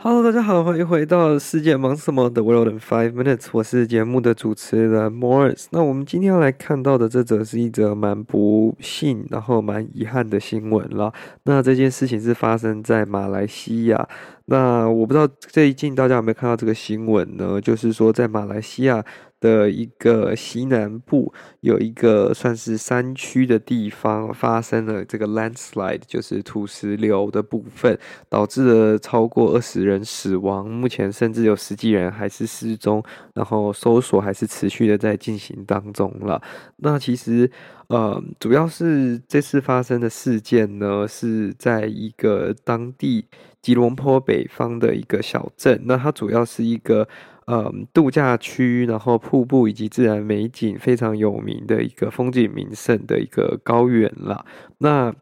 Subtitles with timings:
[0.00, 5.66] Hello，大家好，欢迎回到《世界忙什么的 World in Five Minutes》，我是节目的主持人 Morris。
[5.70, 11.12] 那我们今天要来看到的这则是一则蛮不幸，然后蛮遗憾的新闻了。
[11.42, 14.08] 那这件事情是发生在马来西亚。
[14.44, 17.60] 那我不知道最近大家有没有看到这个新闻呢？
[17.60, 19.04] 就是说在马来西亚。
[19.40, 27.98] 的一个西南部有一个算是山区的地方发生了这个 landslide，就是土石流的部分，
[28.28, 33.02] 导致了超过二十人死亡，目前甚至有十几人还是失踪，
[33.34, 36.42] 然后搜索还是持续的在进行当中了。
[36.78, 37.50] 那其实
[37.88, 43.26] 呃，主要是这次发生的事件呢，是在一个当地
[43.62, 47.08] 吉隆坡北方的一个小镇，那它主要是一个。
[47.50, 54.44] 嗯，度假区，然后瀑布以及自然美景非常有名的一个风景名胜的一个高原啦。
[54.78, 55.14] 那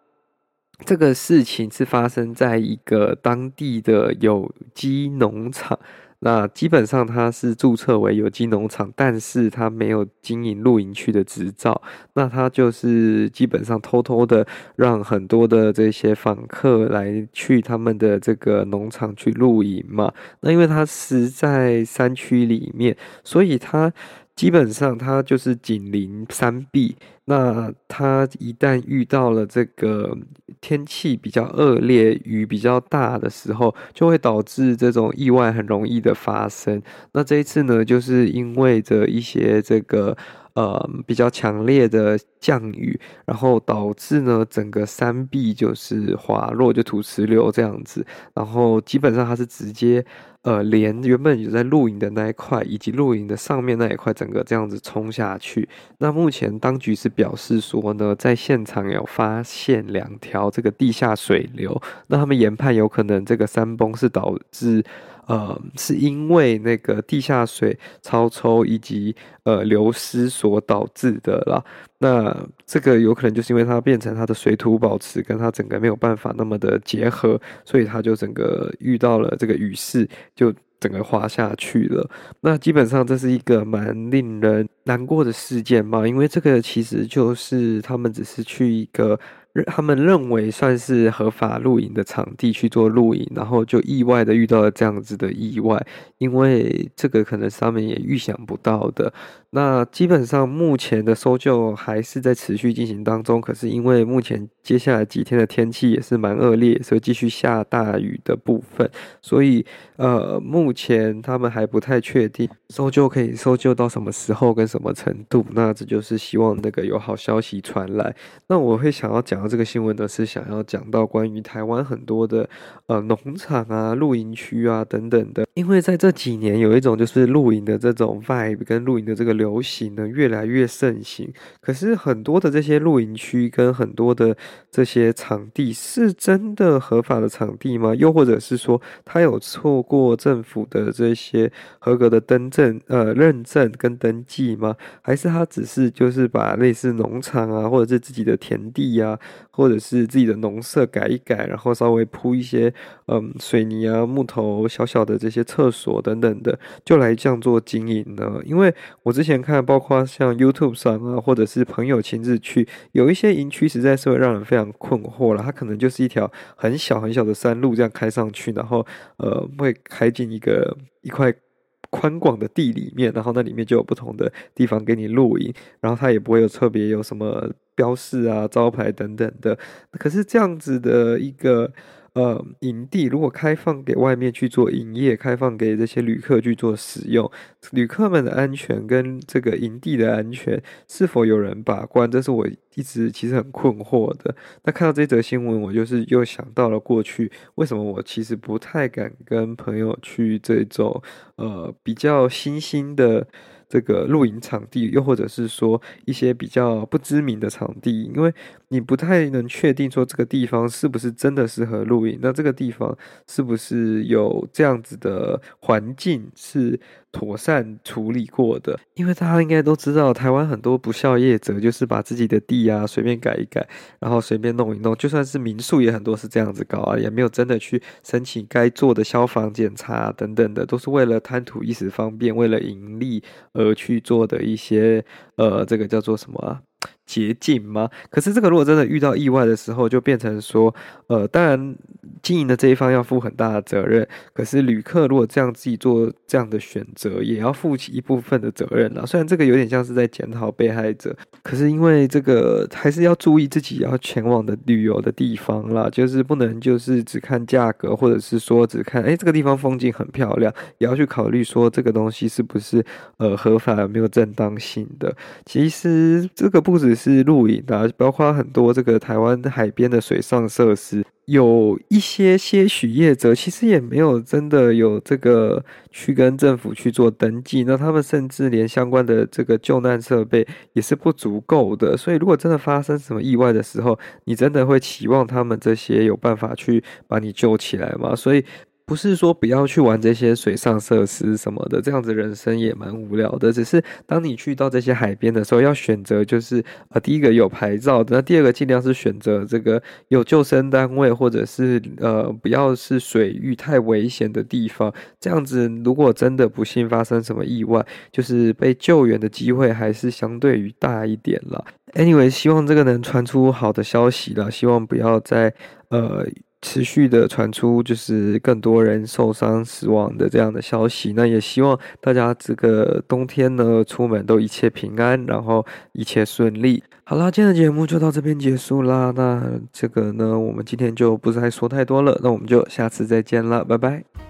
[0.84, 5.78] 这个事情是发生在一个当地的有机农场。
[6.26, 11.80] 那基本上他是注册为有机农场，但是他没有经营露营区的执照。
[12.14, 20.12] 那他就是基本上偷偷的让很多的这些访客来去他们的这个农场去露营嘛。
[20.40, 23.92] 那因为他是在山区里面，所以他。
[24.36, 26.94] 基本上，它就是紧邻山壁。
[27.24, 30.16] 那它一旦遇到了这个
[30.60, 36.80] 天气比较恶劣、雨比较大的时候，就会导致这种意外很容易的发生。
[37.12, 40.14] 那这一次呢，就是因为着一些这个
[40.54, 48.06] 呃比较强烈的降雨，然后导致呢整个山壁就是滑落，就土石流这样子。
[48.34, 50.04] 然后基本上它是直接。
[50.46, 55.68] 呃，连原本有在露营的那一块，以及露营的上面那一块，整个这样子冲下去。
[55.98, 64.84] 那目前当局是表示说呢，在现场有发现两条这个地下水流，那他们研判有可能这个山崩是导致。
[65.26, 69.12] 呃，是因为那个地下水超抽以及
[69.42, 71.64] 呃流失所导致的啦。
[71.98, 72.36] 那
[72.66, 82.08] 这个有可能就是因为它变成它的水土保持跟它整个没有办法那么的结合，所以它就整个遇到了这个雨势，就整个滑下去了。
[82.40, 89.20] 那基本上这是一个蛮令人难过的事件嘛，因为这个其实就是他们只是去一个。
[89.68, 95.82] 他们认为算是合法露营的场地去做露营，然后就意外的遇到了这样子的意外，
[96.18, 99.10] 因为这个可能是他们也预想不到的。
[99.48, 108.90] 那基本上目前的搜救还是在持续进行当中，可是因为目前接下来几天的天气也是蛮恶劣，所以继续下大雨的部分，
[109.22, 109.64] 所以
[109.96, 115.46] 呃，目前他们还不太确定搜救可以搜救到什么时候跟什么程度。
[115.52, 118.14] 那这就是希望那个有好消息传来。
[118.48, 122.48] 那我会想要讲到这个新闻呢，是想要讲到关于台湾很多的
[122.86, 129.36] 呃农场啊、露营区啊等等的，因为在这几年有一种就是露营的这种 vibe 跟露营的这个。
[129.36, 134.34] 流行呢越来越盛行，可是很多的这些露营区跟很多的
[134.70, 137.94] 这些场地是真的合法的场地吗？
[137.94, 144.65] 又或者是说，他有错过政府的这些合格的登证、呃认证跟登记吗？
[145.00, 149.16] 还是他只是就是把类似农场啊，或者是自己的田地啊，
[149.52, 152.74] 或者是自己的农舍改一改，然后稍微铺一些
[153.06, 158.40] 嗯水泥啊、木头小小的这些厕所等等的，就来这样做经营呢？
[158.44, 158.74] 因为
[159.04, 159.36] 我之前。
[159.46, 165.42] 看，包括像 YouTube 上啊，或者是朋友亲自去，有一些营区实在是会让人非常困惑了。
[165.42, 168.84] 它可能就是一条很小很小的山路，这样开上去，然后
[169.18, 171.32] 呃，会开进一个一块
[171.90, 179.58] 宽广的地里面，然后那里面就有不同的地方给你露营，然后它也不会有特别有什么标示啊、招牌等等的。
[179.92, 181.72] 可是这样子的一个。
[182.16, 187.30] 呃，营地如果开放给外面去做营业，开放给这些旅客去做使用，
[187.72, 192.10] 旅客们的安全跟这个营地的安全是否有人把关？
[192.10, 194.34] 这是我一直其实很困惑的。
[194.64, 201.02] 那看到这则新闻，我就是又想到了过去，为什么我其实不太敢跟朋友去这种
[201.36, 203.28] 呃比较新兴的
[203.68, 208.32] 这个露营场地，又或者是说一些比较不知名的场地，因为
[208.68, 212.96] 你不太能确定说这个地方是不是真的适合露营，那这个地方
[213.28, 216.78] 是不是有这样子的环境是
[217.16, 218.78] 妥善处理过的？
[218.92, 223.66] 因为大家应该都知道，台湾很多不肖业者就是把自己的地啊随便改一改，
[223.98, 233.22] 然后随便弄一弄，就算是民宿也很多是这样子搞啊，也没有真的去申请该做的消防检查等等的，都是为了贪图一时方便，为了盈利
[233.54, 235.02] 而去做的一些
[235.36, 236.60] 呃，这个叫做什么？
[237.06, 237.88] 捷径吗？
[238.10, 240.74] 可是这个如果真的遇到意外的时候，就变成说，
[241.06, 241.74] 呃，当然
[242.20, 244.06] 经营的这一方要负很大的责任。
[244.34, 249.04] 可是旅客如果这样自己做这样的选择，也要负起一部分的责任啦。
[249.06, 262.84] 虽然这个有点像是在检讨被害者，可是因为这个还是要注意自己要前往的旅游的地方啦，就是不能就是只看价格，或者是说只看哎这个地方风景很漂亮，也要去考虑说这个东西是不是
[263.18, 265.14] 呃合法有没有正当性的。
[265.44, 266.95] 其实这个不止。
[266.96, 288.16] 是露营的，包括很多这个台湾海边的水上设施，有一些些许业者其实也没有真的有这个去跟政府去做登记，那他们甚至连相关的这个救难设备也是不足够的，所以如果真的发生什么意外的时候，你真的会期望他们这些有办法去把你救起来吗？
[288.16, 288.44] 所以。
[288.86, 293.52] 不是说不要去玩这些水上设施什么的，这样子人生也蛮无聊的。
[293.52, 304.94] 只是当你去到这些海边的时候，要选择就是呃，第一个有牌照的，那第二个尽量是选择这个有救生单位，或者是呃不要是水域太危险的地方。
[305.18, 311.64] 这样子如果真的不幸发生什么意外，就是被救援的机会还是相对于大一点了。
[311.94, 315.52] Anyway，希望这个能传出好的消息了，希望不要再
[315.88, 316.24] 呃。
[316.66, 326.82] 持续的传出就是更多人受伤死亡的这样的消息，那也希望大家这个冬天呢出门都一切平安，然后一切顺利。
[327.04, 329.12] 好啦，今天的节目就到这边结束啦。
[329.14, 334.25] 那这个呢，我们今天就不再说太多了，那我们就下次再见了，拜拜。